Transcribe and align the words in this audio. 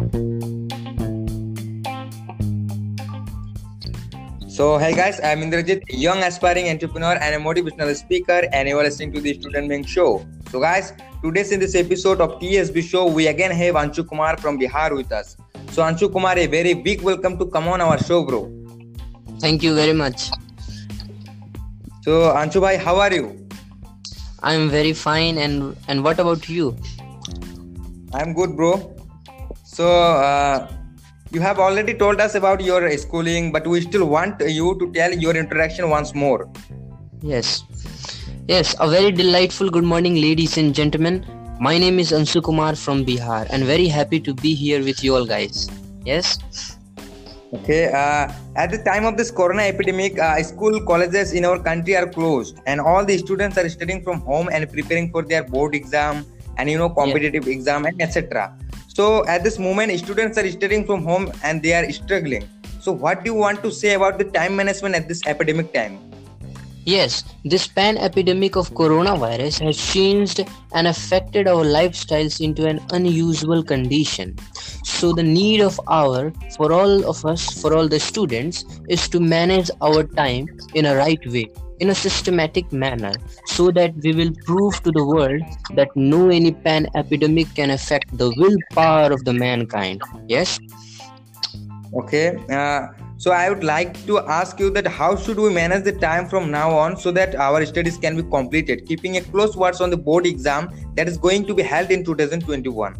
So, 0.00 0.06
hey 4.78 4.94
guys, 4.94 5.20
I'm 5.22 5.42
Indrajit, 5.42 5.82
a 5.90 5.96
young 5.96 6.22
aspiring 6.22 6.70
entrepreneur 6.70 7.18
and 7.20 7.34
a 7.34 7.38
motivational 7.38 7.94
speaker, 7.94 8.48
and 8.50 8.66
you 8.66 8.78
are 8.78 8.82
listening 8.82 9.12
to 9.12 9.20
the 9.20 9.34
Student 9.34 9.68
Bank 9.68 9.86
Show. 9.86 10.26
So, 10.50 10.58
guys, 10.58 10.94
today's 11.22 11.52
in 11.52 11.60
this 11.60 11.74
episode 11.74 12.22
of 12.22 12.40
TSB 12.40 12.82
Show, 12.82 13.08
we 13.08 13.26
again 13.26 13.50
have 13.50 13.74
Anshu 13.74 14.08
Kumar 14.08 14.38
from 14.38 14.58
Bihar 14.58 14.96
with 14.96 15.12
us. 15.12 15.36
So, 15.72 15.82
Anshu 15.82 16.10
Kumar, 16.10 16.38
a 16.38 16.46
very 16.46 16.72
big 16.72 17.02
welcome 17.02 17.36
to 17.36 17.44
come 17.44 17.68
on 17.68 17.82
our 17.82 17.98
show, 17.98 18.24
bro. 18.24 18.50
Thank 19.38 19.62
you 19.62 19.74
very 19.74 19.92
much. 19.92 20.30
So, 22.04 22.32
Anshu 22.32 22.62
bhai, 22.62 22.78
how 22.78 22.98
are 22.98 23.12
you? 23.12 23.46
I'm 24.42 24.70
very 24.70 24.94
fine, 24.94 25.36
and 25.36 25.76
and 25.88 26.02
what 26.02 26.18
about 26.18 26.48
you? 26.48 26.74
I'm 28.14 28.32
good, 28.32 28.56
bro. 28.56 28.96
So, 29.72 29.86
uh, 29.88 30.68
you 31.30 31.40
have 31.40 31.60
already 31.60 31.94
told 31.94 32.20
us 32.20 32.34
about 32.34 32.60
your 32.60 32.90
schooling, 32.98 33.52
but 33.52 33.64
we 33.64 33.80
still 33.82 34.04
want 34.04 34.40
you 34.40 34.76
to 34.80 34.92
tell 34.92 35.12
your 35.12 35.36
introduction 35.36 35.88
once 35.88 36.12
more. 36.12 36.50
Yes, 37.22 37.62
yes. 38.48 38.74
A 38.80 38.88
very 38.90 39.12
delightful 39.12 39.70
good 39.70 39.84
morning, 39.84 40.16
ladies 40.16 40.58
and 40.58 40.74
gentlemen. 40.74 41.24
My 41.60 41.78
name 41.78 42.00
is 42.00 42.10
Anshu 42.10 42.42
Kumar 42.42 42.74
from 42.74 43.04
Bihar, 43.06 43.46
and 43.50 43.62
very 43.62 43.86
happy 43.86 44.18
to 44.18 44.34
be 44.34 44.54
here 44.54 44.82
with 44.82 45.04
you 45.04 45.14
all, 45.14 45.24
guys. 45.24 45.68
Yes. 46.04 46.40
Okay. 47.52 47.92
Uh, 47.92 48.26
at 48.56 48.72
the 48.72 48.82
time 48.82 49.04
of 49.04 49.16
this 49.16 49.30
corona 49.30 49.62
epidemic, 49.62 50.18
uh, 50.18 50.42
school 50.42 50.80
colleges 50.84 51.32
in 51.32 51.44
our 51.44 51.60
country 51.60 51.94
are 51.94 52.08
closed, 52.08 52.58
and 52.66 52.80
all 52.80 53.04
the 53.04 53.18
students 53.18 53.56
are 53.56 53.68
studying 53.68 54.02
from 54.02 54.20
home 54.32 54.48
and 54.52 54.68
preparing 54.72 55.12
for 55.12 55.22
their 55.22 55.44
board 55.44 55.76
exam 55.76 56.26
and 56.58 56.68
you 56.68 56.76
know 56.76 56.90
competitive 56.90 57.46
yeah. 57.46 57.54
exam 57.54 57.86
and 57.86 58.02
etc. 58.02 58.52
So 59.00 59.24
at 59.26 59.42
this 59.42 59.58
moment, 59.58 59.98
students 59.98 60.36
are 60.36 60.46
studying 60.50 60.84
from 60.84 61.04
home 61.04 61.32
and 61.42 61.62
they 61.62 61.72
are 61.72 61.90
struggling. 61.90 62.46
So 62.80 62.92
what 62.92 63.24
do 63.24 63.30
you 63.30 63.34
want 63.34 63.62
to 63.62 63.70
say 63.72 63.94
about 63.94 64.18
the 64.18 64.24
time 64.24 64.54
management 64.54 64.94
at 64.94 65.08
this 65.08 65.22
epidemic 65.26 65.72
time? 65.72 65.98
Yes, 66.84 67.24
this 67.42 67.66
pan 67.66 67.96
epidemic 67.96 68.56
of 68.56 68.68
coronavirus 68.72 69.64
has 69.64 69.78
changed 69.78 70.44
and 70.74 70.86
affected 70.86 71.48
our 71.48 71.64
lifestyles 71.64 72.44
into 72.44 72.66
an 72.66 72.78
unusual 72.90 73.62
condition. 73.62 74.36
So 74.84 75.14
the 75.14 75.22
need 75.22 75.62
of 75.62 75.80
our 75.88 76.30
for 76.58 76.70
all 76.70 77.08
of 77.08 77.24
us, 77.24 77.58
for 77.58 77.72
all 77.72 77.88
the 77.88 78.00
students, 78.00 78.66
is 78.90 79.08
to 79.08 79.18
manage 79.18 79.70
our 79.80 80.04
time 80.04 80.46
in 80.74 80.84
a 80.84 80.94
right 80.94 81.26
way 81.26 81.48
in 81.80 81.90
a 81.90 81.94
systematic 81.94 82.72
manner 82.72 83.12
so 83.46 83.70
that 83.70 83.94
we 84.04 84.12
will 84.12 84.32
prove 84.44 84.80
to 84.82 84.92
the 84.92 85.04
world 85.04 85.42
that 85.74 85.88
no 85.96 86.28
any 86.28 86.52
pan 86.52 86.86
epidemic 86.94 87.52
can 87.54 87.70
affect 87.70 88.16
the 88.16 88.32
willpower 88.36 89.12
of 89.12 89.24
the 89.24 89.32
mankind. 89.32 90.02
Yes? 90.28 90.58
Okay 91.92 92.36
uh, 92.50 92.88
so 93.18 93.32
i 93.32 93.50
would 93.50 93.64
like 93.64 93.94
to 94.06 94.18
ask 94.34 94.60
you 94.60 94.70
that 94.70 94.86
how 94.86 95.14
should 95.14 95.38
we 95.44 95.50
manage 95.52 95.82
the 95.84 95.92
time 96.04 96.28
from 96.28 96.50
now 96.50 96.70
on 96.70 96.96
so 96.96 97.10
that 97.10 97.34
our 97.34 97.66
studies 97.66 97.98
can 97.98 98.16
be 98.16 98.22
completed? 98.22 98.86
Keeping 98.86 99.16
a 99.16 99.20
close 99.20 99.56
watch 99.56 99.80
on 99.80 99.90
the 99.90 99.96
board 99.96 100.26
exam 100.26 100.70
that 100.94 101.08
is 101.08 101.18
going 101.18 101.44
to 101.46 101.54
be 101.54 101.62
held 101.62 101.90
in 101.90 102.04
2021 102.04 102.96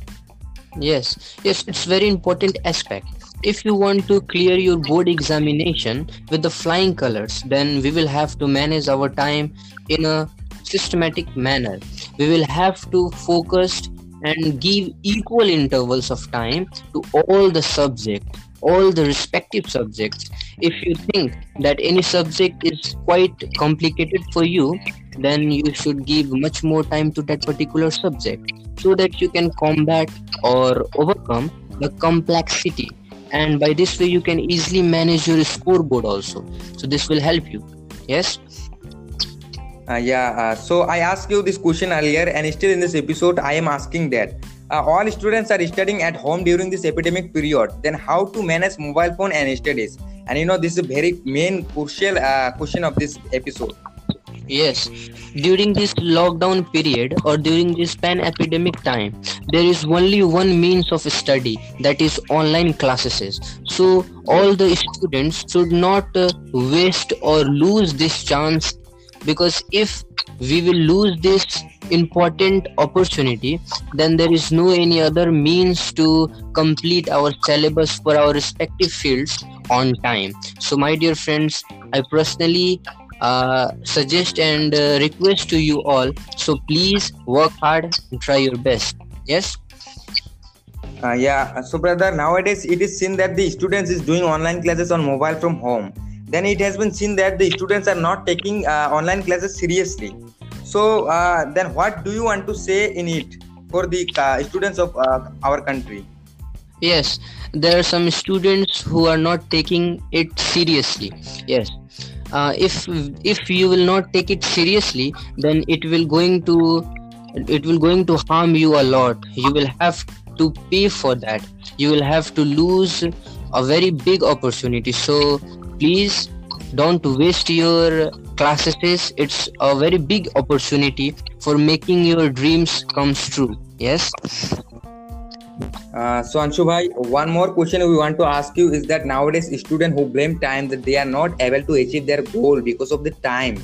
yes. 0.79 1.37
Yes 1.43 1.65
it's 1.67 1.85
very 1.85 2.09
important 2.09 2.59
aspect 2.65 3.07
if 3.43 3.65
you 3.65 3.75
want 3.75 4.07
to 4.07 4.21
clear 4.21 4.59
your 4.59 4.77
board 4.77 5.09
examination 5.09 6.09
with 6.31 6.43
the 6.43 6.51
flying 6.51 6.95
colors 6.95 7.43
then 7.47 7.81
we 7.81 7.91
will 7.91 8.07
have 8.07 8.39
to 8.39 8.47
manage 8.47 8.87
our 8.89 9.09
time 9.09 9.55
in 9.89 10.05
a 10.05 10.29
systematic 10.63 11.35
manner. 11.37 11.79
We 12.19 12.29
will 12.29 12.45
have 12.45 12.91
to 12.91 13.11
focus 13.11 13.89
and 14.25 14.61
give 14.61 14.91
equal 15.03 15.49
intervals 15.49 16.11
of 16.11 16.31
time 16.31 16.69
to 16.93 17.03
all 17.29 17.51
the 17.51 17.63
subject 17.63 18.27
all 18.63 18.93
the 18.93 19.07
respective 19.07 19.71
subjects. 19.71 20.29
If 20.61 20.85
you 20.85 20.95
think 20.95 21.35
that 21.61 21.79
any 21.81 22.03
subject 22.03 22.63
is 22.63 22.95
quite 23.07 23.33
complicated 23.57 24.21
for 24.35 24.45
you 24.45 24.79
then 25.19 25.51
you 25.51 25.73
should 25.73 26.05
give 26.05 26.31
much 26.31 26.63
more 26.63 26.83
time 26.83 27.11
to 27.13 27.23
that 27.23 27.47
particular 27.47 27.91
subject 27.91 28.53
so 28.79 28.95
that 28.95 29.19
you 29.21 29.31
can 29.31 29.51
combat 29.53 30.11
or 30.43 30.85
overcome 30.95 31.51
the 31.81 31.89
complexity 31.89 32.91
and 33.33 33.61
by 33.61 33.73
this 33.73 33.99
way 33.99 34.07
you 34.07 34.21
can 34.21 34.39
easily 34.39 34.83
manage 34.83 35.29
your 35.29 35.43
scoreboard 35.45 36.05
also. 36.05 36.45
So 36.77 36.87
this 36.87 37.09
will 37.09 37.21
help 37.21 37.51
you. 37.51 37.65
Yes? 38.09 38.39
Uh, 39.89 39.97
yeah 39.97 40.31
uh, 40.39 40.55
so 40.55 40.83
i 40.83 40.99
asked 40.99 41.29
you 41.33 41.43
this 41.43 41.59
question 41.59 41.91
earlier 41.91 42.29
and 42.29 42.47
still 42.55 42.71
in 42.71 42.79
this 42.79 42.95
episode 42.95 43.41
i 43.41 43.55
am 43.55 43.67
asking 43.67 44.09
that 44.09 44.35
uh, 44.71 44.83
all 44.83 45.11
students 45.11 45.51
are 45.51 45.67
studying 45.67 46.03
at 46.03 46.15
home 46.15 46.45
during 46.45 46.71
this 46.71 46.85
epidemic 46.85 47.35
period. 47.35 47.73
Then 47.83 47.95
how 47.95 48.27
to 48.27 48.43
manage 48.43 48.79
mobile 48.79 49.13
phone 49.15 49.33
and 49.33 49.57
studies? 49.59 49.99
And 50.29 50.39
you 50.39 50.45
know 50.45 50.57
this 50.57 50.73
is 50.75 50.79
a 50.79 50.83
very 50.83 51.21
main 51.25 51.65
crucial 51.65 52.17
uh, 52.17 52.53
question 52.53 52.85
of 52.85 52.95
this 52.95 53.19
episode 53.33 53.73
Yes, 54.51 54.89
during 55.37 55.73
this 55.73 55.95
lockdown 55.95 56.71
period 56.73 57.15
or 57.25 57.37
during 57.37 57.73
this 57.75 57.95
pan 57.95 58.21
epidemic 58.21 58.83
time, 58.83 59.15
there 59.53 59.63
is 59.63 59.85
only 59.85 60.25
one 60.25 60.61
means 60.61 60.91
of 60.91 61.03
study 61.03 61.57
that 61.81 62.01
is 62.01 62.21
online 62.29 62.73
classes. 62.75 63.41
So, 63.69 64.05
all 64.27 64.55
the 64.57 64.75
students 64.75 65.45
should 65.51 65.71
not 65.71 66.17
uh, 66.17 66.31
waste 66.53 67.13
or 67.23 67.45
lose 67.45 67.95
this 67.95 68.25
chance 68.25 68.75
because 69.25 69.63
if 69.71 70.03
we 70.41 70.63
will 70.63 70.83
lose 70.93 71.21
this 71.21 71.63
important 71.91 72.67
opportunity 72.79 73.61
then 73.95 74.17
there 74.17 74.33
is 74.33 74.51
no 74.53 74.71
any 74.71 75.01
other 75.01 75.31
means 75.33 75.93
to 75.93 76.29
complete 76.55 77.09
our 77.11 77.33
syllabus 77.45 77.99
for 77.99 78.17
our 78.17 78.33
respective 78.33 78.93
fields 78.93 79.45
on 79.71 79.95
time 80.05 80.33
so 80.61 80.77
my 80.77 80.95
dear 80.95 81.15
friends 81.15 81.63
i 81.93 82.03
personally 82.11 82.81
uh, 83.21 83.73
suggest 83.85 84.39
and 84.39 84.75
uh, 84.75 84.99
request 85.01 85.49
to 85.51 85.59
you 85.59 85.83
all. 85.83 86.13
So 86.37 86.59
please 86.69 87.13
work 87.27 87.53
hard 87.53 87.95
and 88.11 88.21
try 88.21 88.37
your 88.37 88.57
best. 88.57 88.97
Yes? 89.27 89.57
Uh, 91.03 91.13
yeah. 91.13 91.61
So 91.63 91.79
brother 91.79 92.11
nowadays 92.15 92.65
it 92.65 92.83
is 92.83 92.99
seen 92.99 93.17
that 93.17 93.37
the 93.37 93.51
students 93.51 93.91
is 93.91 94.01
doing 94.01 94.23
online 94.23 94.63
classes 94.63 94.93
on 94.93 95.05
mobile 95.05 95.35
from 95.35 95.59
home. 95.59 95.93
Then 96.27 96.47
it 96.47 96.61
has 96.61 96.77
been 96.77 96.93
seen 96.93 97.17
that 97.17 97.39
the 97.39 97.51
students 97.51 97.89
are 97.89 97.95
not 97.95 98.27
taking 98.27 98.67
uh, 98.67 98.91
online 98.93 99.23
classes 99.23 99.57
seriously. 99.59 100.15
So 100.65 101.07
uh, 101.07 101.51
then 101.53 101.75
what 101.75 102.05
do 102.05 102.13
you 102.13 102.25
want 102.25 102.47
to 102.47 102.55
say 102.55 102.95
in 102.95 103.09
it 103.09 103.43
for 103.71 103.87
the 103.87 104.09
uh, 104.17 104.43
students 104.43 104.79
of 104.79 104.97
our 105.43 105.61
country? 105.61 106.07
Yes. 106.81 107.19
There 107.53 107.79
are 107.79 107.83
some 107.83 108.11
students 108.11 108.81
who 108.81 109.07
are 109.07 109.19
not 109.19 109.51
taking 109.51 110.03
it 110.13 110.39
seriously. 110.39 111.13
Yes 111.47 111.71
uh, 112.33 112.55
if 112.57 112.89
if 113.25 113.51
you 113.51 113.69
will 113.69 113.85
not 113.85 114.13
take 114.13 114.31
it 114.31 114.45
seriously 114.45 115.15
then 115.37 115.65
it 115.69 115.85
will 115.85 116.07
going 116.07 116.43
to 116.43 116.85
it 117.35 117.65
will 117.65 117.79
going 117.79 118.05
to 118.07 118.17
harm 118.29 118.55
you 118.55 118.79
a 118.79 118.83
lot. 118.83 119.17
You 119.35 119.53
will 119.53 119.69
have 119.79 120.05
to 120.37 120.53
pay 120.71 120.89
for 120.89 121.15
that. 121.15 121.47
You 121.79 121.91
will 121.91 122.03
have 122.03 122.35
to 122.35 122.43
lose 122.43 123.05
a 123.53 123.65
very 123.65 123.91
big 123.91 124.23
opportunity. 124.23 124.93
So 124.93 125.39
please 125.79 126.29
don't 126.75 127.05
waste 127.05 127.51
your 127.51 128.11
classes. 128.37 129.13
It's 129.17 129.49
a 129.61 129.77
very 129.77 129.99
big 129.99 130.29
opportunity 130.37 131.15
for 131.41 131.59
making 131.59 132.05
your 132.05 132.31
dreams 132.31 132.85
comes 132.95 133.29
true. 133.29 133.57
Yes 133.79 134.11
uh, 135.95 136.23
so 136.23 136.41
Anshu 136.41 136.65
one 137.09 137.31
more 137.31 137.53
question 137.53 137.81
we 137.89 137.97
want 137.97 138.17
to 138.19 138.25
ask 138.25 138.57
you 138.57 138.73
is 138.73 138.87
that 138.87 139.07
nowadays 139.07 139.49
students 139.61 139.99
who 139.99 140.07
blame 140.07 140.39
time 140.39 140.69
that 140.69 140.85
they 140.85 140.97
are 140.97 141.05
not 141.05 141.41
able 141.41 141.63
to 141.63 141.75
achieve 141.75 142.07
their 142.07 142.23
goal 142.23 142.61
because 142.61 142.93
of 142.93 143.05
the 143.05 143.11
time. 143.29 143.59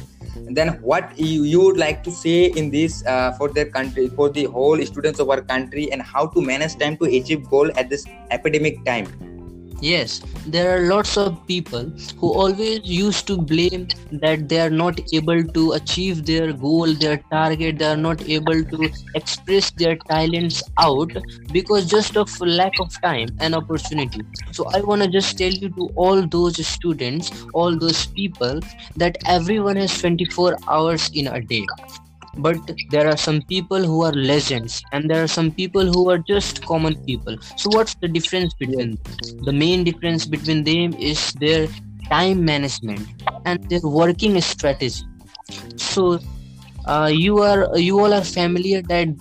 then 0.56 0.68
what 0.82 1.18
you, 1.18 1.44
you 1.44 1.60
would 1.60 1.78
like 1.78 2.02
to 2.04 2.10
say 2.10 2.46
in 2.46 2.70
this 2.70 3.04
uh, 3.06 3.32
for 3.32 3.48
their 3.48 3.66
country, 3.66 4.08
for 4.08 4.28
the 4.30 4.44
whole 4.44 4.80
students 4.84 5.18
of 5.18 5.30
our 5.30 5.40
country, 5.40 5.90
and 5.92 6.02
how 6.02 6.26
to 6.26 6.42
manage 6.42 6.76
time 6.76 6.96
to 6.98 7.04
achieve 7.04 7.48
goal 7.48 7.70
at 7.76 7.88
this 7.88 8.04
epidemic 8.30 8.84
time? 8.84 9.35
Yes, 9.80 10.20
there 10.46 10.76
are 10.76 10.88
lots 10.88 11.16
of 11.16 11.46
people 11.46 11.90
who 12.18 12.32
always 12.32 12.80
used 12.84 13.26
to 13.28 13.36
blame 13.38 13.88
that 14.10 14.48
they 14.48 14.60
are 14.60 14.70
not 14.70 15.00
able 15.12 15.42
to 15.44 15.72
achieve 15.72 16.24
their 16.24 16.52
goal, 16.52 16.94
their 16.94 17.18
target, 17.30 17.78
they 17.78 17.84
are 17.86 17.96
not 17.96 18.22
able 18.28 18.64
to 18.64 18.90
express 19.14 19.70
their 19.72 19.96
talents 20.08 20.62
out 20.78 21.16
because 21.50 21.86
just 21.86 22.16
of 22.16 22.30
lack 22.40 22.72
of 22.78 22.90
time 23.02 23.28
and 23.40 23.54
opportunity. 23.54 24.26
So 24.52 24.66
I 24.74 24.80
want 24.80 25.02
to 25.02 25.08
just 25.08 25.36
tell 25.38 25.52
you 25.52 25.68
to 25.70 25.90
all 25.96 26.26
those 26.26 26.64
students, 26.66 27.30
all 27.52 27.76
those 27.78 28.06
people 28.06 28.60
that 28.96 29.18
everyone 29.26 29.76
has 29.76 29.98
24 30.00 30.58
hours 30.68 31.10
in 31.14 31.26
a 31.28 31.40
day 31.40 31.68
but 32.38 32.58
there 32.90 33.08
are 33.08 33.16
some 33.16 33.40
people 33.42 33.82
who 33.82 34.02
are 34.02 34.12
legends 34.12 34.82
and 34.92 35.10
there 35.10 35.22
are 35.22 35.28
some 35.28 35.50
people 35.50 35.86
who 35.86 36.10
are 36.10 36.18
just 36.18 36.64
common 36.66 36.96
people 37.04 37.36
so 37.56 37.70
what's 37.70 37.94
the 37.94 38.08
difference 38.08 38.54
between 38.54 38.96
them? 38.96 39.44
the 39.44 39.52
main 39.52 39.84
difference 39.84 40.26
between 40.26 40.64
them 40.64 40.94
is 40.98 41.32
their 41.34 41.68
time 42.10 42.44
management 42.44 43.06
and 43.44 43.68
their 43.68 43.80
working 43.82 44.40
strategy 44.40 45.04
so 45.76 46.18
you 46.88 47.38
are 47.42 47.78
you 47.78 47.98
all 48.00 48.14
are 48.14 48.24
familiar 48.24 48.82
that 48.86 49.16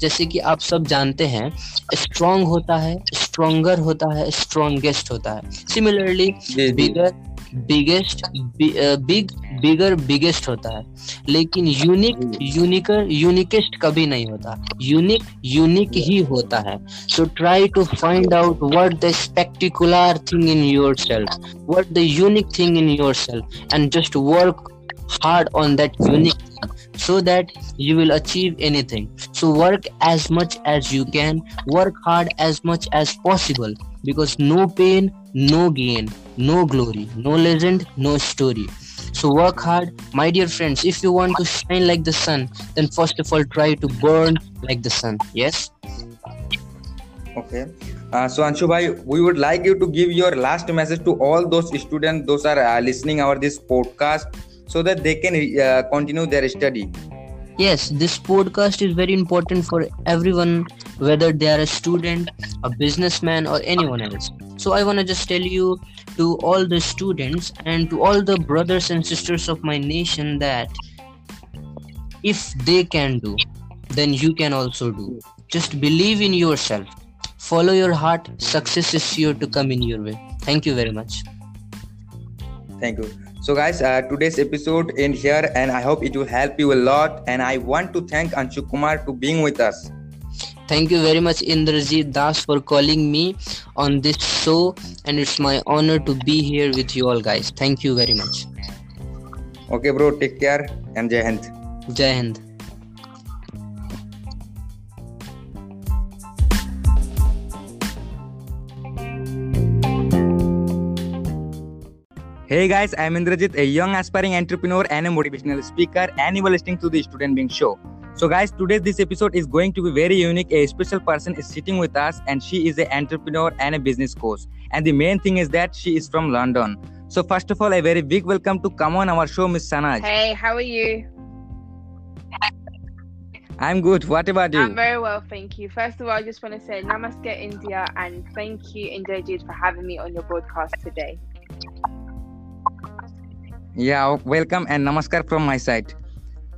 जैसे 0.00 0.26
कि 0.26 0.38
आप 0.38 0.60
सब 0.60 0.86
जानते 0.86 1.26
हैं 1.26 1.50
strong 1.94 2.44
होता 2.44 2.76
है 2.76 2.96
stronger 3.14 3.78
होता 3.78 4.14
है 4.14 4.26
strongest 4.30 5.10
होता 5.10 5.32
है 5.32 5.50
similarly 5.50 6.28
bigger 6.80 7.31
biggest 7.54 8.26
big 9.06 9.32
bigger 9.60 9.94
biggest 9.94 10.48
होता 10.48 10.76
है। 10.78 10.84
लेकिन 11.28 11.66
यूनिक 11.66 12.38
यूनिकर 12.42 13.06
यूनिकेस्ट 13.10 13.76
कभी 13.82 14.06
नहीं 14.06 14.26
होता। 14.26 14.56
यूनिक 14.82 15.22
यूनिक 15.44 15.90
ही 15.96 16.18
होता 16.18 16.58
है। 16.70 16.78
So 16.88 17.24
try 17.24 17.68
to 17.68 17.84
find 17.84 18.34
out 18.34 18.62
what 18.62 19.00
the 19.00 19.10
spectacular 19.10 20.18
thing 20.32 20.48
in 20.48 20.64
your 20.64 20.96
self 20.96 21.54
what 21.70 21.92
the 21.92 21.98
unique 21.98 22.46
thing 22.58 22.78
in 22.78 22.88
your 22.88 23.14
self 23.14 23.74
and 23.74 23.90
just 23.90 24.16
work 24.16 24.68
hard 25.14 25.48
on 25.60 25.72
that 25.78 25.96
unique 26.04 26.42
thing 26.52 26.70
so 26.96 27.14
that 27.20 27.50
you 27.86 27.96
will 27.96 28.12
achieve 28.12 28.62
anything. 28.68 29.08
So 29.40 29.50
work 29.54 29.88
as 30.10 30.28
much 30.30 30.54
as 30.74 30.92
you 30.92 31.04
can. 31.16 31.40
Work 31.66 31.98
hard 32.06 32.30
as 32.46 32.60
much 32.70 32.86
as 33.00 33.12
possible. 33.26 33.74
Because 34.04 34.38
no 34.38 34.66
pain 34.66 35.10
no 35.34 35.70
gain 35.70 36.08
no 36.36 36.64
glory 36.66 37.08
no 37.16 37.30
legend 37.30 37.86
no 37.96 38.16
story 38.18 38.66
so 39.12 39.32
work 39.34 39.60
hard 39.60 39.92
my 40.12 40.30
dear 40.30 40.48
friends 40.48 40.84
if 40.84 41.02
you 41.02 41.12
want 41.12 41.36
to 41.36 41.44
shine 41.44 41.86
like 41.86 42.04
the 42.04 42.12
sun 42.12 42.48
then 42.74 42.88
first 42.88 43.18
of 43.20 43.32
all 43.32 43.44
try 43.44 43.74
to 43.74 43.88
burn 44.06 44.36
like 44.62 44.82
the 44.82 44.90
sun 44.90 45.18
yes 45.34 45.70
Okay. 47.36 47.66
Uh, 48.12 48.28
so 48.28 48.42
Anshu 48.42 48.68
bhai, 48.68 48.90
we 48.90 49.22
would 49.22 49.38
like 49.38 49.64
you 49.64 49.78
to 49.78 49.86
give 49.88 50.12
your 50.12 50.36
last 50.36 50.68
message 50.70 51.02
to 51.04 51.14
all 51.14 51.48
those 51.48 51.70
students, 51.80 52.26
those 52.26 52.44
are 52.44 52.58
uh, 52.58 52.80
listening 52.80 53.20
our 53.22 53.38
this 53.38 53.58
podcast, 53.58 54.26
so 54.66 54.82
that 54.82 55.02
they 55.02 55.14
can 55.14 55.34
uh, 55.60 55.82
continue 55.90 56.26
their 56.26 56.48
study. 56.48 56.90
yes 57.62 57.82
this 58.02 58.14
podcast 58.26 58.82
is 58.84 58.92
very 58.98 59.14
important 59.14 59.64
for 59.70 59.78
everyone 60.12 60.52
whether 60.98 61.32
they 61.32 61.48
are 61.48 61.60
a 61.60 61.66
student 61.66 62.30
a 62.64 62.70
businessman 62.70 63.46
or 63.46 63.60
anyone 63.64 64.00
else 64.00 64.30
so 64.56 64.72
i 64.72 64.82
want 64.82 64.98
to 64.98 65.04
just 65.04 65.28
tell 65.28 65.40
you 65.40 65.78
to 66.16 66.36
all 66.38 66.66
the 66.66 66.80
students 66.80 67.52
and 67.64 67.90
to 67.90 68.02
all 68.02 68.22
the 68.22 68.36
brothers 68.36 68.90
and 68.90 69.06
sisters 69.06 69.48
of 69.48 69.62
my 69.64 69.78
nation 69.78 70.38
that 70.38 70.70
if 72.22 72.52
they 72.64 72.84
can 72.84 73.18
do 73.18 73.36
then 73.88 74.12
you 74.12 74.34
can 74.34 74.52
also 74.52 74.90
do 74.90 75.20
just 75.48 75.80
believe 75.80 76.20
in 76.20 76.32
yourself 76.32 76.86
follow 77.38 77.72
your 77.72 77.92
heart 77.92 78.30
success 78.38 78.94
is 78.94 79.12
sure 79.12 79.34
to 79.34 79.46
come 79.46 79.70
in 79.70 79.82
your 79.82 80.02
way 80.02 80.18
thank 80.40 80.64
you 80.64 80.74
very 80.74 80.92
much 80.92 81.22
Thank 82.82 82.98
you. 82.98 83.08
So 83.42 83.54
guys, 83.54 83.80
uh, 83.80 84.02
today's 84.02 84.40
episode 84.40 84.92
end 84.98 85.14
here, 85.14 85.52
and 85.54 85.70
I 85.70 85.80
hope 85.80 86.02
it 86.02 86.16
will 86.16 86.26
help 86.26 86.58
you 86.58 86.72
a 86.72 86.80
lot. 86.90 87.22
And 87.28 87.40
I 87.40 87.58
want 87.58 87.92
to 87.92 88.00
thank 88.00 88.32
Anshu 88.32 88.68
Kumar 88.68 88.98
to 89.06 89.12
being 89.12 89.40
with 89.40 89.60
us. 89.60 89.88
Thank 90.68 90.90
you 90.90 91.02
very 91.02 91.20
much, 91.20 91.40
Indrajit 91.42 92.12
Das, 92.12 92.44
for 92.44 92.60
calling 92.60 93.10
me 93.12 93.36
on 93.76 94.00
this 94.00 94.16
show, 94.16 94.74
and 95.04 95.18
it's 95.18 95.38
my 95.38 95.62
honor 95.66 95.98
to 95.98 96.14
be 96.24 96.42
here 96.42 96.70
with 96.72 96.96
you 96.96 97.08
all, 97.08 97.20
guys. 97.20 97.50
Thank 97.50 97.84
you 97.84 97.94
very 97.94 98.14
much. 98.14 98.46
Okay, 99.70 99.90
bro. 99.90 100.16
Take 100.18 100.40
care 100.40 100.66
and 100.96 101.10
Jai 101.10 101.22
Hind. 101.22 101.50
Jai 101.94 102.12
Hind. 102.14 102.40
Hey 112.46 112.68
guys, 112.68 112.92
I 112.94 113.04
am 113.04 113.14
Indrajit, 113.14 113.54
a 113.56 113.64
young 113.64 113.94
aspiring 113.94 114.34
entrepreneur 114.34 114.84
and 114.90 115.06
a 115.06 115.10
motivational 115.10 115.64
speaker, 115.64 116.08
and 116.18 116.36
you 116.36 116.46
are 116.46 116.50
listening 116.50 116.76
to 116.78 116.90
the 116.90 117.02
Student 117.02 117.34
Being 117.34 117.48
Show. 117.48 117.78
So, 118.14 118.28
guys, 118.28 118.50
today 118.50 118.76
this 118.76 119.00
episode 119.00 119.34
is 119.34 119.46
going 119.46 119.72
to 119.72 119.82
be 119.82 119.90
very 119.90 120.16
unique. 120.16 120.52
A 120.52 120.66
special 120.66 121.00
person 121.00 121.34
is 121.34 121.46
sitting 121.46 121.78
with 121.78 121.96
us, 121.96 122.20
and 122.26 122.42
she 122.42 122.68
is 122.68 122.76
an 122.78 122.86
entrepreneur 122.92 123.54
and 123.58 123.74
a 123.74 123.78
business 123.78 124.14
coach. 124.14 124.40
And 124.70 124.86
the 124.86 124.92
main 124.92 125.18
thing 125.18 125.38
is 125.38 125.48
that 125.48 125.74
she 125.74 125.96
is 125.96 126.08
from 126.08 126.30
London. 126.30 126.76
So, 127.08 127.22
first 127.22 127.50
of 127.50 127.62
all, 127.62 127.72
a 127.72 127.80
very 127.80 128.02
big 128.02 128.26
welcome 128.26 128.60
to 128.60 128.70
come 128.70 128.96
on 128.96 129.08
our 129.08 129.26
show, 129.26 129.48
Miss 129.48 129.68
Sanaj. 129.68 130.02
Hey, 130.02 130.34
how 130.34 130.54
are 130.54 130.60
you? 130.60 131.08
I'm 133.58 133.80
good. 133.80 134.04
What 134.04 134.28
about 134.28 134.52
you? 134.52 134.60
I'm 134.60 134.74
very 134.74 134.98
well, 135.00 135.22
thank 135.30 135.56
you. 135.58 135.70
First 135.70 136.00
of 136.00 136.06
all, 136.06 136.12
I 136.12 136.22
just 136.22 136.42
want 136.42 136.54
to 136.54 136.60
say 136.60 136.82
Namaste 136.82 137.40
India 137.40 137.86
and 137.96 138.26
thank 138.34 138.74
you, 138.74 138.90
Indrajit, 138.90 139.46
for 139.46 139.52
having 139.52 139.86
me 139.86 139.98
on 139.98 140.12
your 140.12 140.22
broadcast 140.24 140.74
today. 140.84 141.18
Yeah, 143.74 144.18
welcome 144.24 144.66
and 144.68 144.86
namaskar 144.86 145.26
from 145.26 145.46
my 145.46 145.56
side. 145.56 145.94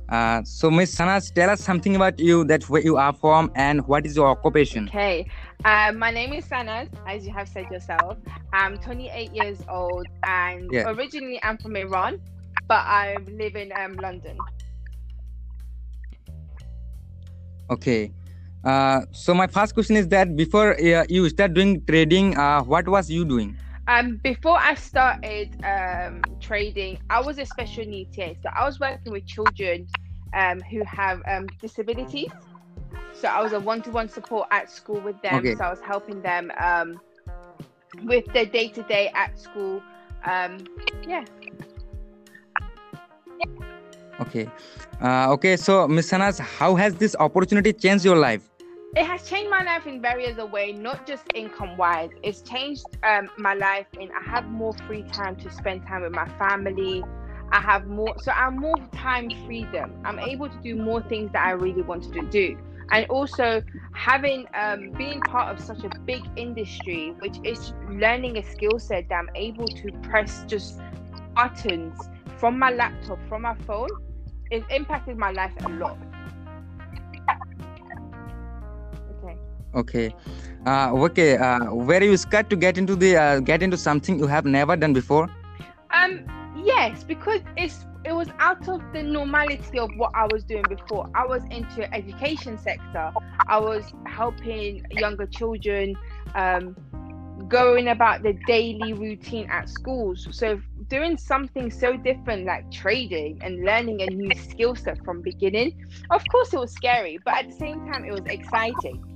Uh, 0.09 0.43
so, 0.43 0.69
Miss 0.69 0.95
Sanaj, 0.95 1.33
tell 1.33 1.49
us 1.49 1.61
something 1.61 1.95
about 1.95 2.19
you, 2.19 2.43
that 2.45 2.69
where 2.69 2.81
you 2.81 2.97
are 2.97 3.13
from, 3.13 3.51
and 3.55 3.85
what 3.87 4.05
is 4.05 4.15
your 4.15 4.27
occupation. 4.27 4.87
Okay, 4.87 5.27
um, 5.65 5.97
my 5.97 6.11
name 6.11 6.33
is 6.33 6.45
Sanaz, 6.45 6.89
as 7.07 7.25
you 7.25 7.33
have 7.33 7.47
said 7.47 7.65
yourself. 7.71 8.17
I'm 8.53 8.77
28 8.77 9.33
years 9.33 9.61
old 9.69 10.05
and 10.23 10.71
Yeah. 10.71 10.91
originally 10.93 11.39
I'm 11.43 11.57
from 11.57 11.75
Iran, 11.75 12.19
but 12.67 12.83
I 12.85 13.17
live 13.27 13.55
in 13.55 13.71
um, 13.71 13.97
London. 13.97 14.37
Okay. 17.69 18.11
Uh, 18.63 19.01
so 19.11 19.33
my 19.33 19.47
first 19.47 19.73
question 19.73 19.95
is 19.95 20.07
that 20.09 20.35
before 20.35 20.73
uh, 20.79 21.05
you 21.09 21.27
start 21.29 21.53
doing 21.53 21.83
trading, 21.85 22.37
uh, 22.37 22.61
what 22.63 22.87
was 22.87 23.09
you 23.09 23.25
doing? 23.25 23.57
Um, 23.87 24.19
before 24.23 24.57
I 24.57 24.73
started 24.73 25.63
um, 25.63 26.23
trading, 26.39 26.97
I 27.09 27.21
was 27.21 27.37
a 27.37 27.45
special 27.45 27.85
needs 27.85 28.15
TA. 28.15 28.33
So 28.41 28.49
I 28.55 28.65
was 28.65 28.79
working 28.79 29.11
with 29.11 29.27
children 29.27 29.87
um, 30.33 30.59
who 30.61 30.83
have 30.85 31.21
um, 31.27 31.47
disabilities. 31.61 32.31
So 33.13 33.27
I 33.27 33.41
was 33.43 33.53
a 33.53 33.59
one-to-one 33.59 34.09
support 34.09 34.47
at 34.51 34.71
school 34.71 34.99
with 34.99 35.21
them. 35.21 35.35
Okay. 35.35 35.55
So 35.55 35.63
I 35.63 35.69
was 35.69 35.81
helping 35.81 36.21
them 36.21 36.51
um, 36.59 36.99
with 38.03 38.25
their 38.33 38.45
day-to-day 38.45 39.11
at 39.13 39.39
school. 39.39 39.83
Um, 40.25 40.65
yeah. 41.07 41.23
Okay. 44.19 44.49
Uh, 44.99 45.31
okay. 45.33 45.57
So 45.57 45.87
Miss 45.87 46.09
Sanas, 46.09 46.39
how 46.39 46.75
has 46.75 46.95
this 46.95 47.15
opportunity 47.19 47.71
changed 47.71 48.03
your 48.03 48.17
life? 48.17 48.54
It 48.95 49.05
has 49.05 49.27
changed 49.27 49.49
my 49.49 49.61
life 49.61 49.87
in 49.87 50.01
various 50.01 50.37
a 50.37 50.45
way, 50.45 50.71
not 50.71 51.05
just 51.05 51.23
income-wise. 51.35 52.11
It's 52.23 52.41
changed 52.41 52.85
um, 53.03 53.29
my 53.37 53.53
life 53.53 53.87
in 53.99 54.09
I 54.09 54.23
have 54.23 54.45
more 54.45 54.73
free 54.87 55.03
time 55.03 55.35
to 55.37 55.51
spend 55.51 55.85
time 55.85 56.03
with 56.03 56.13
my 56.13 56.29
family. 56.39 57.03
I 57.51 57.59
have 57.59 57.87
more, 57.87 58.15
so 58.19 58.31
I'm 58.31 58.57
more 58.57 58.77
time 58.93 59.29
freedom. 59.45 60.01
I'm 60.05 60.17
able 60.19 60.47
to 60.47 60.57
do 60.63 60.77
more 60.77 61.01
things 61.01 61.33
that 61.33 61.45
I 61.45 61.51
really 61.51 61.81
wanted 61.81 62.13
to 62.13 62.21
do. 62.21 62.57
And 62.91 63.05
also 63.09 63.61
having 63.93 64.47
um, 64.53 64.91
being 64.91 65.19
part 65.19 65.53
of 65.53 65.61
such 65.61 65.83
a 65.83 65.89
big 66.05 66.21
industry, 66.37 67.13
which 67.19 67.35
is 67.43 67.73
learning 67.89 68.37
a 68.37 68.43
skill 68.43 68.79
set 68.79 69.09
that 69.09 69.15
I'm 69.15 69.29
able 69.35 69.67
to 69.67 69.91
press 70.03 70.45
just 70.47 70.79
buttons 71.35 71.99
from 72.37 72.57
my 72.57 72.71
laptop, 72.71 73.19
from 73.27 73.41
my 73.41 73.55
phone, 73.67 73.89
it's 74.51 74.65
impacted 74.69 75.17
my 75.17 75.31
life 75.31 75.51
a 75.65 75.69
lot. 75.69 75.97
Okay. 79.75 80.13
Uh, 80.65 80.91
okay. 80.93 81.37
Uh, 81.37 81.73
were 81.73 82.01
you 82.01 82.17
scared 82.17 82.49
to 82.49 82.55
get 82.55 82.77
into 82.77 82.95
the 82.95 83.17
uh, 83.17 83.39
get 83.39 83.61
into 83.61 83.77
something 83.77 84.17
you 84.17 84.27
have 84.27 84.45
never 84.45 84.75
done 84.75 84.93
before? 84.93 85.29
Um, 85.93 86.25
yes, 86.63 87.03
because 87.03 87.41
it's 87.57 87.85
it 88.05 88.13
was 88.13 88.29
out 88.39 88.67
of 88.69 88.81
the 88.93 89.01
normality 89.01 89.79
of 89.79 89.89
what 89.97 90.11
I 90.15 90.27
was 90.31 90.43
doing 90.43 90.63
before. 90.69 91.09
I 91.15 91.25
was 91.25 91.43
into 91.49 91.91
education 91.93 92.57
sector. 92.57 93.11
I 93.47 93.57
was 93.57 93.93
helping 94.05 94.85
younger 94.91 95.25
children, 95.25 95.95
um, 96.35 96.75
going 97.47 97.87
about 97.87 98.21
the 98.21 98.33
daily 98.45 98.93
routine 98.93 99.49
at 99.49 99.69
schools. 99.69 100.27
So 100.31 100.61
doing 100.87 101.17
something 101.17 101.71
so 101.71 101.97
different 101.97 102.45
like 102.45 102.71
trading 102.71 103.39
and 103.41 103.65
learning 103.65 104.01
a 104.01 104.07
new 104.07 104.33
skill 104.35 104.75
set 104.75 105.03
from 105.03 105.21
beginning, 105.21 105.85
of 106.11 106.23
course 106.31 106.53
it 106.53 106.59
was 106.59 106.71
scary, 106.71 107.19
but 107.25 107.35
at 107.35 107.49
the 107.49 107.55
same 107.55 107.85
time 107.91 108.05
it 108.05 108.11
was 108.11 108.25
exciting. 108.27 109.14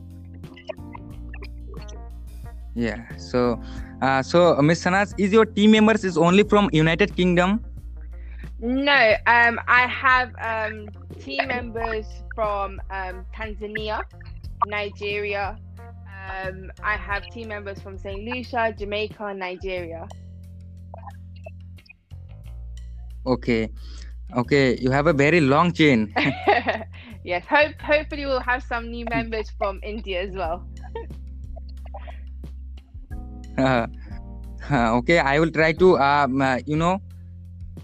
Yeah. 2.76 3.16
So, 3.18 3.62
uh, 4.02 4.22
so 4.22 4.62
Miss 4.62 4.84
Sanas, 4.84 5.14
is 5.18 5.32
your 5.32 5.46
team 5.46 5.72
members 5.72 6.04
is 6.04 6.18
only 6.18 6.44
from 6.44 6.70
United 6.72 7.16
Kingdom? 7.16 7.64
No, 8.62 9.16
um, 9.26 9.60
I 9.68 9.88
have 9.88 10.34
um, 10.40 10.90
team 11.20 11.48
members 11.48 12.06
from 12.36 12.82
um, 12.92 13.26
Tanzania, 13.36 14.04
Nigeria. 14.68 15.58
Um, 16.30 16.72
I 16.84 16.98
have 16.98 17.26
team 17.30 17.48
members 17.48 17.80
from 17.82 17.98
St. 17.98 18.22
Lucia, 18.24 18.76
Jamaica, 18.78 19.34
Nigeria. 19.34 20.08
Okay. 23.26 23.70
Okay. 24.36 24.78
You 24.78 24.92
have 24.92 25.08
a 25.08 25.14
very 25.14 25.40
long 25.40 25.72
chain. 25.72 26.14
yes, 27.24 27.46
hope 27.46 27.80
hopefully 27.82 28.26
we'll 28.26 28.42
have 28.42 28.64
some 28.64 28.92
new 28.92 29.06
members 29.10 29.50
from 29.58 29.80
India 29.84 30.22
as 30.22 30.36
well. 30.36 30.68
Uh, 34.70 34.94
okay. 35.01 35.18
I 35.18 35.39
will 35.39 35.50
try 35.50 35.72
to 35.82 35.98
um, 35.98 36.44
uh, 36.44 36.60
you 36.68 36.75
know 36.75 37.01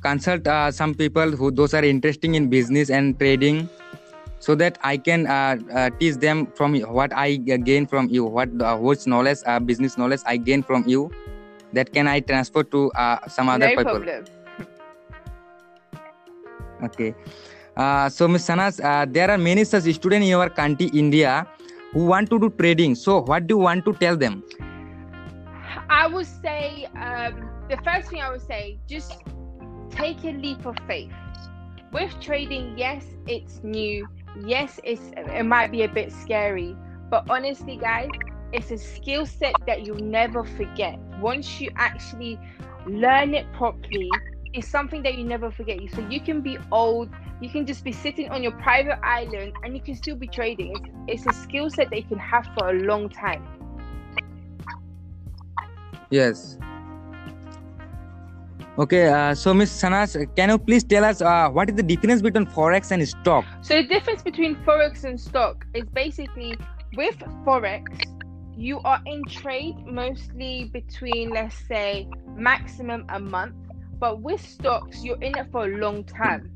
consult 0.02 0.46
uh, 0.46 0.70
some 0.70 0.94
people 0.94 1.32
who 1.32 1.50
those 1.50 1.74
are 1.74 1.84
interesting 1.84 2.36
in 2.36 2.48
business 2.48 2.92
and 2.92 3.18
trading 3.18 3.68
so 4.46 4.54
that 4.54 4.78
I 4.84 4.98
can 4.98 5.26
uh, 5.26 5.58
uh, 5.74 5.90
teach 6.00 6.22
them 6.22 6.46
from 6.54 6.78
what 6.82 7.12
I 7.14 7.38
gain 7.38 7.88
from 7.88 8.10
you, 8.10 8.26
what 8.26 8.50
uh, 8.62 8.78
which 8.78 9.08
knowledge, 9.08 9.40
uh, 9.46 9.60
business 9.60 9.98
knowledge 9.98 10.22
I 10.26 10.38
gain 10.38 10.62
from 10.62 10.86
you, 10.86 11.10
that 11.74 11.92
can 11.92 12.08
I 12.08 12.20
transfer 12.20 12.64
to 12.64 12.92
uh, 12.92 13.28
some 13.28 13.50
other 13.50 13.66
no 13.66 13.76
people. 13.76 13.98
problem. 13.98 14.26
Okay. 16.84 17.16
Uh, 17.76 18.08
so, 18.10 18.28
Ms. 18.28 18.48
Sanas, 18.48 18.84
uh, 18.84 19.06
there 19.10 19.32
are 19.32 19.38
many 19.38 19.64
such 19.64 19.84
students 19.84 20.24
in 20.24 20.30
your 20.30 20.50
country, 20.50 20.88
India, 20.94 21.48
who 21.92 22.06
want 22.06 22.30
to 22.30 22.40
do 22.40 22.50
trading. 22.52 22.96
So, 22.96 23.22
what 23.22 23.48
do 23.48 23.56
you 23.56 23.60
want 23.60 23.84
to 23.86 23.94
tell 23.94 24.16
them? 24.16 24.44
I 25.90 26.08
would 26.08 26.26
say 26.26 26.88
um, 26.96 27.50
the 27.70 27.78
first 27.84 28.10
thing 28.10 28.22
I 28.22 28.32
would 28.32 28.42
say 28.42 28.80
just 28.88 29.22
take 29.90 30.24
a 30.24 30.32
leap 30.32 30.66
of 30.66 30.78
faith. 30.88 31.12
With 31.92 32.20
trading, 32.20 32.78
yes, 32.78 33.06
it's 33.28 33.62
new. 33.64 34.08
Yes, 34.46 34.80
it's 34.84 35.12
it 35.16 35.46
might 35.46 35.72
be 35.72 35.84
a 35.84 35.88
bit 35.88 36.12
scary, 36.12 36.76
but 37.10 37.30
honestly, 37.30 37.78
guys, 37.78 38.10
it's 38.52 38.72
a 38.72 38.78
skill 38.78 39.26
set 39.26 39.54
that 39.68 39.86
you'll 39.86 39.98
never 39.98 40.44
forget. 40.44 41.00
Once 41.22 41.62
you 41.62 41.72
actually 41.78 42.38
learn 42.86 43.34
it 43.34 43.46
properly, 43.54 44.10
it's 44.54 44.68
something 44.68 45.04
that 45.04 45.18
you 45.18 45.24
never 45.24 45.52
forget. 45.52 45.80
So 45.94 46.02
you 46.10 46.20
can 46.20 46.42
be 46.42 46.58
old, 46.72 47.10
you 47.42 47.50
can 47.50 47.66
just 47.66 47.84
be 47.84 47.92
sitting 47.92 48.30
on 48.30 48.44
your 48.44 48.54
private 48.54 49.00
island, 49.04 49.54
and 49.64 49.76
you 49.76 49.82
can 49.82 49.96
still 49.96 50.16
be 50.16 50.28
trading. 50.28 50.74
It's, 51.08 51.26
it's 51.26 51.38
a 51.38 51.40
skill 51.42 51.70
set 51.70 51.90
that 51.92 51.98
you 51.98 52.06
can 52.06 52.20
have 52.20 52.48
for 52.58 52.70
a 52.70 52.74
long 52.74 53.10
time. 53.10 53.46
Yes. 56.16 56.58
Okay, 58.78 59.08
uh, 59.08 59.34
so 59.36 59.54
Ms. 59.54 59.72
Sanas, 59.72 60.12
can 60.36 60.50
you 60.50 60.58
please 60.58 60.84
tell 60.84 61.04
us 61.04 61.22
uh, 61.22 61.50
what 61.50 61.70
is 61.70 61.76
the 61.76 61.84
difference 61.84 62.22
between 62.22 62.46
forex 62.46 62.92
and 62.92 63.06
stock? 63.08 63.46
So 63.62 63.82
the 63.82 63.88
difference 63.88 64.22
between 64.22 64.56
forex 64.64 65.04
and 65.04 65.20
stock 65.20 65.66
is 65.74 65.86
basically 65.94 66.58
with 66.96 67.18
forex, 67.46 67.84
you 68.56 68.80
are 68.86 69.02
in 69.06 69.24
trade 69.26 69.76
mostly 69.86 70.70
between 70.72 71.32
let's 71.32 71.58
say 71.68 72.08
maximum 72.38 73.06
a 73.10 73.20
month, 73.20 73.56
but 74.00 74.22
with 74.22 74.42
stocks 74.42 75.04
you're 75.04 75.22
in 75.22 75.38
it 75.38 75.48
for 75.52 75.66
a 75.66 75.78
long 75.78 76.06
time. 76.06 76.50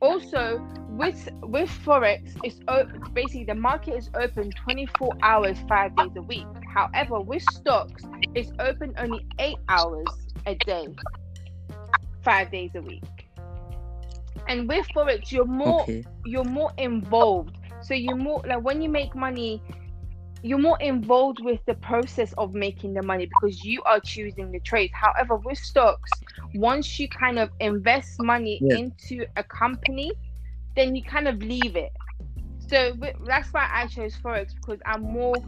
Also, 0.00 0.60
with 1.02 1.28
with 1.42 1.70
forex, 1.84 2.22
it's 2.42 2.60
o- 2.66 2.90
basically 3.12 3.44
the 3.44 3.54
market 3.54 3.94
is 3.94 4.10
open 4.14 4.50
24 4.64 5.12
hours, 5.22 5.56
five 5.68 5.94
days 5.96 6.14
a 6.16 6.22
week. 6.22 6.46
However, 6.68 7.20
with 7.20 7.42
stocks, 7.42 8.08
it's 8.34 8.52
open 8.58 8.94
only 8.98 9.26
eight 9.38 9.58
hours 9.68 10.28
a 10.46 10.54
day, 10.54 10.98
five 12.22 12.50
days 12.50 12.72
a 12.74 12.82
week. 12.82 13.04
And 14.48 14.68
with 14.68 14.86
forex, 14.94 15.30
you're 15.32 15.44
more 15.46 15.88
Okay. 15.88 16.06
you're 16.24 16.44
more 16.44 16.72
involved. 16.78 17.58
So 17.80 17.94
you're 17.94 18.16
more 18.16 18.42
like 18.46 18.62
when 18.62 18.82
you 18.82 18.88
make 18.88 19.14
money, 19.14 19.62
you're 20.42 20.58
more 20.58 20.78
involved 20.80 21.40
with 21.42 21.60
the 21.66 21.74
process 21.74 22.32
of 22.38 22.54
making 22.54 22.94
the 22.94 23.02
money 23.02 23.26
because 23.26 23.64
you 23.64 23.82
are 23.84 24.00
choosing 24.00 24.50
the 24.52 24.60
trades. 24.60 24.92
However, 24.94 25.36
with 25.36 25.58
stocks, 25.58 26.20
once 26.54 26.98
you 26.98 27.08
kind 27.08 27.38
of 27.38 27.50
invest 27.60 28.20
money 28.20 28.64
Yes. 28.64 28.70
into 28.70 29.24
a 29.36 29.44
company, 29.44 30.12
then 30.76 30.94
you 30.94 31.02
kind 31.04 31.28
of 31.28 31.38
leave 31.38 31.76
it. 31.76 31.92
So 32.58 32.92
that's 33.26 33.52
why 33.52 33.68
I 33.72 33.86
chose 33.86 34.16
forex 34.16 34.50
because 34.54 34.80
I'm 34.86 35.02
more 35.02 35.44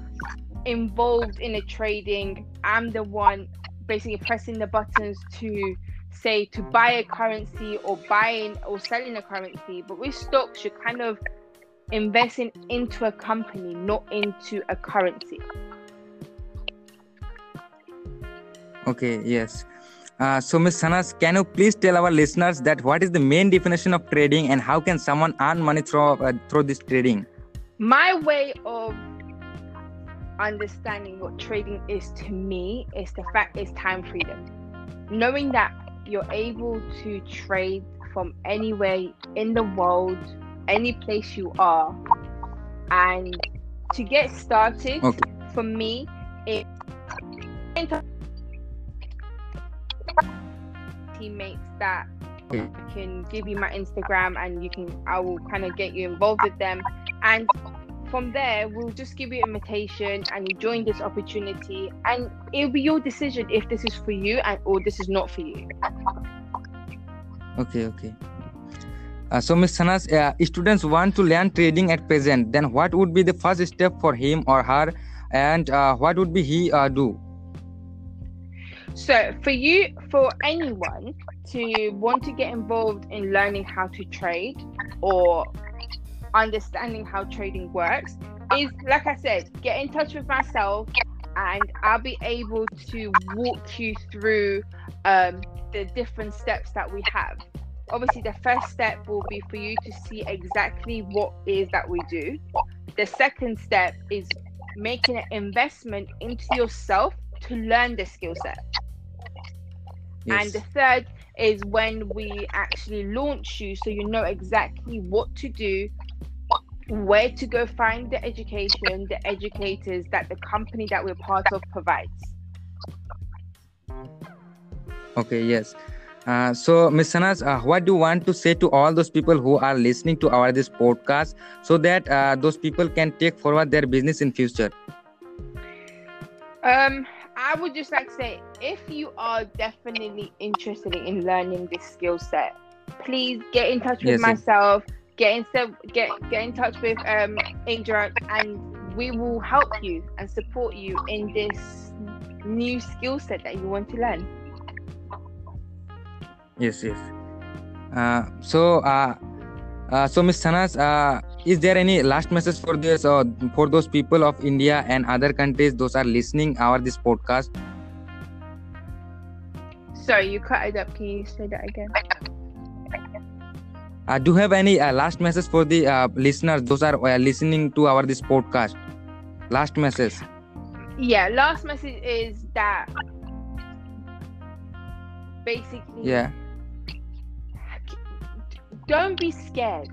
involved 0.65 1.41
in 1.41 1.53
the 1.53 1.63
trading. 1.63 2.47
I'm 2.65 2.91
the 2.91 3.03
one 3.03 3.49
basically 3.87 4.19
pressing 4.19 4.59
the 4.59 4.67
buttons 4.67 5.19
to 5.39 5.77
say 6.13 6.45
to 6.47 6.63
buy 6.63 6.93
a 6.93 7.05
currency 7.05 7.79
or 7.79 7.97
buying 8.09 8.57
or 8.67 8.79
selling 8.79 9.17
a 9.17 9.23
currency. 9.23 9.83
But 9.87 9.99
with 9.99 10.15
stocks, 10.15 10.65
you're 10.65 10.79
kind 10.85 11.01
of 11.01 11.19
investing 11.93 12.53
into 12.69 13.07
a 13.07 13.13
company, 13.13 13.75
not 13.75 14.05
into 14.13 14.63
a 14.69 14.77
currency. 14.77 15.39
Okay, 18.87 19.23
yes. 19.25 19.65
Uh, 20.19 20.41
so, 20.41 20.59
Ms. 20.59 20.83
Sanas, 20.83 21.19
can 21.19 21.37
you 21.37 21.45
please 21.45 21.75
tell 21.75 21.97
our 21.97 22.11
listeners 22.11 22.61
that 22.61 22.85
what 22.85 23.03
is 23.03 23.11
the 23.11 23.21
main 23.21 23.49
definition 23.49 23.95
of 23.95 24.09
trading 24.11 24.49
and 24.49 24.61
how 24.61 24.79
can 24.79 24.99
someone 24.99 25.35
earn 25.41 25.63
money 25.63 25.81
through 25.81 26.13
uh, 26.13 26.33
through 26.49 26.65
this 26.65 26.79
trading? 26.79 27.25
My 27.79 28.15
way 28.15 28.53
of 28.67 28.95
understanding 30.49 31.19
what 31.21 31.39
trading 31.39 31.81
is 31.89 32.11
to 32.13 32.31
me 32.33 32.87
is 32.97 33.13
the 33.13 33.25
fact 33.33 33.57
is 33.57 33.71
time 33.73 34.03
freedom. 34.03 34.39
Knowing 35.11 35.53
that 35.53 35.73
you're 36.07 36.27
able 36.31 36.81
to 37.03 37.21
trade 37.21 37.85
from 38.13 38.35
anywhere 38.45 38.99
in 39.37 39.55
the 39.55 39.63
world, 39.63 40.19
any 40.69 40.93
place 40.93 41.37
you 41.37 41.53
are, 41.59 41.95
and 42.91 43.37
to 43.95 44.03
get 44.03 44.31
started 44.31 45.03
Okay. 45.03 45.19
for 45.53 45.63
me, 45.63 46.07
it 46.47 46.67
teammates 51.19 51.59
that 51.79 52.07
Okay. 52.51 52.69
can 52.93 53.23
give 53.31 53.47
you 53.47 53.57
my 53.57 53.71
Instagram 53.71 54.37
and 54.37 54.63
you 54.65 54.71
can 54.71 54.89
I 55.07 55.21
will 55.21 55.39
kind 55.51 55.65
of 55.65 55.77
get 55.77 55.93
you 55.95 56.09
involved 56.09 56.43
with 56.43 56.59
them 56.59 56.83
and 57.23 57.49
from 58.11 58.33
there 58.33 58.69
we'll 58.69 58.91
just 58.91 59.17
give 59.17 59.33
you 59.33 59.43
invitation 59.47 60.25
and 60.35 60.49
you 60.49 60.57
join 60.59 60.85
this 60.85 61.01
opportunity 61.01 61.91
and 62.05 62.31
it'll 62.53 62.71
be 62.71 62.81
your 62.81 63.01
decision 63.01 63.49
if 63.51 63.69
this 63.69 63.85
is 63.85 63.95
for 63.95 64.11
you 64.11 64.39
and 64.39 64.59
or 64.65 64.81
this 64.85 65.01
is 65.01 65.09
not 65.09 65.31
for 65.31 65.43
you. 65.43 65.69
Okay, 67.59 67.87
okay. 67.87 68.15
Uh, 69.31 69.41
so, 69.41 69.55
Ms. 69.55 69.79
Sanas, 69.79 70.13
uh, 70.13 70.35
students 70.45 70.85
want 70.85 71.15
to 71.15 71.23
learn 71.23 71.51
trading 71.53 71.93
at 71.93 72.09
present. 72.09 72.53
Then, 72.53 72.73
what 72.73 72.93
would 72.95 73.15
be 73.15 73.23
the 73.23 73.33
first 73.33 73.65
step 73.65 74.01
for 74.01 74.13
him 74.13 74.43
or 74.49 74.63
her, 74.65 74.93
and 75.31 75.71
uh, 75.71 75.95
what 75.95 76.19
would 76.19 76.33
be 76.33 76.43
he 76.43 76.73
uh, 76.73 76.89
do? 76.89 77.21
So 78.95 79.33
for 79.43 79.51
you, 79.51 79.95
for 80.11 80.31
anyone 80.43 81.15
to 81.53 81.91
want 81.91 82.25
to 82.25 82.33
get 82.33 82.53
involved 82.53 83.07
in 83.11 83.33
learning 83.33 83.65
how 83.65 83.87
to 83.87 84.05
trade 84.07 84.57
or 85.01 85.45
understanding 86.35 87.05
how 87.05 87.25
trading 87.25 87.71
works, 87.73 88.17
is 88.51 88.71
like 88.87 89.07
I 89.07 89.15
said, 89.17 89.51
get 89.63 89.81
in 89.81 89.89
touch 89.91 90.15
with 90.15 90.27
myself 90.29 90.89
and 91.37 91.71
I'll 91.83 92.01
be 92.01 92.19
able 92.23 92.69
to 92.91 93.11
walk 93.11 93.79
you 93.79 93.95
through 94.11 94.63
um, 95.05 95.45
the 95.73 95.85
different 95.85 96.35
steps 96.35 96.73
that 96.73 96.91
we 96.91 97.03
have. 97.13 97.39
Obviously, 97.91 98.23
the 98.23 98.35
first 98.43 98.69
step 98.71 99.01
will 99.07 99.23
be 99.23 99.41
for 99.41 99.57
you 99.57 99.77
to 99.79 99.93
see 99.93 100.25
exactly 100.27 101.01
what 101.01 101.33
is 101.47 101.69
that 101.71 101.89
we 101.89 102.03
do. 102.03 102.39
The 102.97 103.07
second 103.07 103.59
step 103.59 103.95
is 104.11 104.33
making 104.77 105.19
an 105.19 105.25
investment 105.31 106.09
into 106.21 106.55
yourself 106.55 107.15
to 107.43 107.57
learn 107.57 107.97
the 107.97 108.05
skill 108.05 108.35
set. 108.35 108.59
And 110.31 110.53
the 110.53 110.61
third 110.61 111.07
is 111.37 111.65
when 111.65 112.13
we 112.13 112.47
actually 112.53 113.05
launch 113.05 113.61
you 113.61 113.75
so 113.75 113.91
you 113.91 114.05
know 114.05 114.23
exactly 114.23 114.99
what 114.99 115.35
to 115.37 115.49
do, 115.49 115.89
where 116.91 117.31
to 117.31 117.47
go 117.47 117.67
find 117.67 118.11
the 118.11 118.23
education, 118.25 119.07
the 119.09 119.19
educators 119.27 120.05
that 120.11 120.29
the 120.29 120.37
company 120.37 120.87
that 120.91 121.05
we're 121.05 121.15
part 121.15 121.47
of 121.53 121.63
provides. 121.73 122.11
Okay, 125.17 125.43
yes. 125.43 125.75
Uh, 126.27 126.53
so, 126.53 126.91
Ms. 126.91 127.15
Sanas, 127.15 127.47
uh, 127.47 127.61
what 127.61 127.85
do 127.85 127.93
you 127.93 127.99
want 127.99 128.27
to 128.27 128.35
say 128.35 128.55
to 128.55 128.71
all 128.71 128.93
those 128.93 129.09
people 129.09 129.39
who 129.39 129.59
are 129.59 129.75
listening 129.75 130.17
to 130.19 130.29
our 130.31 130.53
this 130.53 130.69
podcast, 130.69 131.35
so 131.63 131.79
that 131.79 132.09
uh, 132.09 132.37
those 132.37 132.57
people 132.57 132.89
can 132.89 133.13
take 133.13 133.39
forward 133.39 133.71
their 133.71 133.87
business 133.87 134.21
in 134.21 134.33
future? 134.33 134.71
Um, 136.63 137.07
I 137.37 137.55
would 137.59 137.75
just 137.75 137.91
like 137.91 138.09
to 138.09 138.15
say 138.15 138.43
if 138.61 138.81
you 138.89 139.13
are 139.17 139.45
definitely 139.45 140.33
interested 140.41 140.95
in 140.95 141.25
learning 141.25 141.69
this 141.73 141.85
skill 141.85 142.19
set, 142.19 142.55
please 143.05 143.43
get 143.53 143.71
in 143.71 143.81
touch 143.81 144.05
with 144.05 144.21
Yes, 144.21 144.21
yes. 144.21 144.83
Get 145.21 145.37
in 145.37 145.77
get 145.93 146.09
get 146.33 146.43
in 146.43 146.53
touch 146.57 146.81
with 146.81 146.97
um 147.05 147.37
and 147.69 148.97
we 148.97 149.11
will 149.11 149.39
help 149.39 149.69
you 149.83 150.03
and 150.17 150.29
support 150.29 150.75
you 150.75 150.97
in 151.09 151.31
this 151.37 151.93
new 152.45 152.81
skill 152.81 153.19
set 153.21 153.45
that 153.45 153.55
you 153.55 153.69
want 153.69 153.89
to 153.91 153.97
learn. 153.97 154.27
Yes, 156.59 156.83
yes. 156.83 156.97
Uh, 157.95 158.25
so, 158.41 158.81
uh, 158.81 159.15
uh, 159.91 160.07
so 160.09 160.23
Ms. 160.23 160.43
Sanas, 160.43 160.79
uh, 160.79 161.21
is 161.45 161.61
there 161.61 161.77
any 161.77 162.03
last 162.03 162.31
message 162.31 162.59
for 162.59 162.77
this 162.77 163.05
or 163.05 163.25
for 163.55 163.69
those 163.69 163.87
people 163.87 164.25
of 164.25 164.43
India 164.45 164.85
and 164.89 165.05
other 165.07 165.33
countries 165.33 165.75
those 165.77 165.95
are 165.95 166.05
listening 166.05 166.57
our 166.59 166.79
this 166.79 166.97
podcast? 166.97 167.51
Sorry, 169.95 170.33
you 170.33 170.41
cut 170.41 170.67
it 170.67 170.77
up. 170.77 170.95
Can 170.95 171.07
you 171.07 171.27
say 171.27 171.47
that 171.47 171.69
again? 171.69 171.89
Uh, 174.11 174.19
do 174.19 174.33
you 174.33 174.37
have 174.37 174.53
any 174.53 174.81
uh, 174.81 174.93
last 174.93 175.21
message 175.21 175.47
for 175.49 175.65
the 175.65 175.87
uh, 175.87 176.09
listeners 176.17 176.63
those 176.65 176.83
are 176.83 176.97
uh, 177.07 177.17
listening 177.17 177.71
to 177.73 177.87
our 177.87 178.05
this 178.05 178.21
podcast? 178.21 178.75
Last 179.51 179.77
message. 179.77 180.15
Yeah, 180.99 181.29
last 181.29 181.65
message 181.65 182.03
is 182.03 182.45
that 182.55 182.87
basically 185.45 186.03
Yeah. 186.03 186.33
don't 188.89 189.17
be 189.21 189.31
scared 189.31 189.89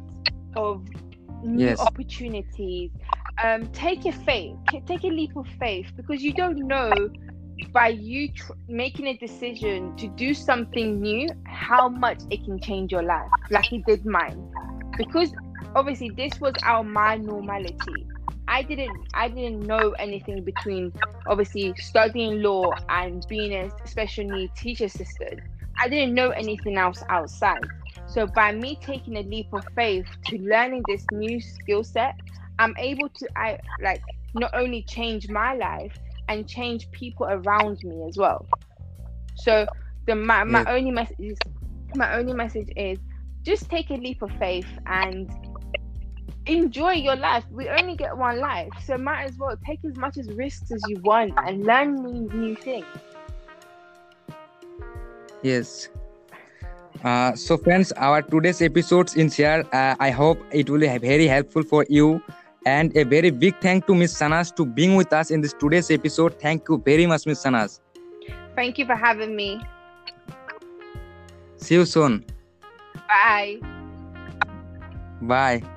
of 0.56 0.84
new 1.44 1.68
Yes. 1.68 1.80
opportunities. 1.80 2.90
Um, 3.44 3.68
take 3.68 4.06
a 4.08 4.12
faith, 4.12 4.58
take 4.88 5.04
a 5.04 5.10
leap 5.20 5.36
of 5.38 5.46
faith 5.60 5.92
because 5.96 6.24
you 6.24 6.34
don't 6.34 6.58
know 6.68 6.92
by 7.74 7.90
you 7.90 8.30
tr- 8.34 8.54
making 8.68 9.08
a 9.08 9.18
decision 9.18 9.94
to 9.98 10.08
do 10.08 10.34
something 10.34 11.02
new 11.02 11.34
how 11.46 11.90
much 11.90 12.22
it 12.30 12.44
can 12.46 12.60
change 12.60 12.92
your 12.92 13.04
life, 13.04 13.32
like 13.50 13.72
it 13.72 13.86
did 13.86 14.06
mine. 14.06 14.44
Because 14.98 15.34
obviously 15.76 16.14
this 16.16 16.40
was 16.40 16.58
our 16.64 16.84
my 16.84 17.16
normality. 17.18 18.08
I 18.48 18.64
didn't 18.64 19.08
I 19.14 19.28
didn't 19.30 19.66
know 19.66 19.92
anything 20.00 20.44
between 20.44 20.94
obviously 21.26 21.76
studying 21.78 22.42
law 22.42 22.76
and 22.90 23.26
being 23.28 23.54
a 23.54 23.72
special 23.86 24.24
needs 24.26 24.54
teacher 24.60 24.86
assistant. 24.86 25.42
I 25.78 25.88
didn't 25.90 26.14
know 26.16 26.30
anything 26.32 26.78
else 26.78 27.04
outside. 27.10 27.70
So 28.06 28.28
by 28.28 28.52
me 28.52 28.78
taking 28.82 29.18
a 29.18 29.22
leap 29.22 29.48
of 29.54 29.66
faith 29.76 30.08
to 30.26 30.38
learning 30.38 30.86
this 30.88 31.08
new 31.12 31.40
skill 31.42 31.84
set, 31.84 32.16
I'm 32.60 32.74
able 32.78 33.10
to 33.10 33.28
I 33.36 33.60
like 33.82 34.04
not 34.34 34.52
only 34.54 34.84
change 34.84 35.30
my 35.30 35.54
life 35.54 35.98
and 36.28 36.48
change 36.48 36.90
people 36.92 37.26
around 37.30 37.80
me 37.84 38.06
as 38.08 38.18
well. 38.18 38.46
So 39.36 39.68
the 40.06 40.16
my, 40.16 40.44
my 40.44 40.64
Yes. 40.64 40.68
only 40.68 40.92
message 40.92 41.20
is 41.20 41.38
my 41.96 42.18
only 42.18 42.34
message 42.34 42.70
is 42.76 43.00
just 43.44 43.70
take 43.70 43.90
a 43.90 43.94
leap 43.96 44.22
of 44.22 44.32
faith 44.40 44.68
and 44.88 45.30
enjoy 46.48 46.92
your 46.92 47.16
life. 47.16 47.46
We 47.52 47.70
only 47.70 47.96
get 47.96 48.16
one 48.16 48.40
life, 48.40 48.70
so 48.84 48.98
might 48.98 49.24
as 49.24 49.38
well 49.38 49.56
take 49.66 49.80
as 49.86 49.96
much 49.98 50.18
as 50.18 50.28
risks 50.34 50.72
as 50.72 50.84
you 50.90 51.00
want 51.02 51.34
and 51.46 51.64
learn 51.64 51.96
new, 51.96 52.30
new 52.34 52.56
things. 52.56 52.86
Yes. 55.44 55.90
Uh, 57.04 57.36
so 57.36 57.58
friends, 57.58 57.92
our 57.94 58.22
today's 58.22 58.62
episodes 58.62 59.16
in 59.16 59.30
here, 59.30 59.64
uh, 59.72 59.96
I 60.00 60.10
hope 60.10 60.40
it 60.52 60.70
will 60.70 60.80
be 60.80 60.98
very 60.98 61.28
helpful 61.28 61.64
for 61.64 61.86
you. 61.90 62.22
And 62.68 62.96
a 62.98 63.04
very 63.06 63.30
big 63.30 63.56
thank 63.62 63.88
to 63.88 63.96
Miss 63.96 64.14
Sanas 64.14 64.54
to 64.58 64.66
being 64.66 64.96
with 64.98 65.14
us 65.14 65.32
in 65.32 65.40
this 65.40 65.54
today's 65.54 65.90
episode. 65.90 66.38
Thank 66.38 66.68
you 66.68 66.78
very 66.84 67.06
much, 67.06 67.26
Miss 67.26 67.42
Sanas. 67.42 67.80
Thank 68.56 68.78
you 68.78 68.86
for 68.86 68.96
having 68.96 69.38
me. 69.38 69.62
See 71.56 71.76
you 71.76 71.86
soon. 71.86 72.26
Bye. 73.08 73.62
Bye. 75.22 75.77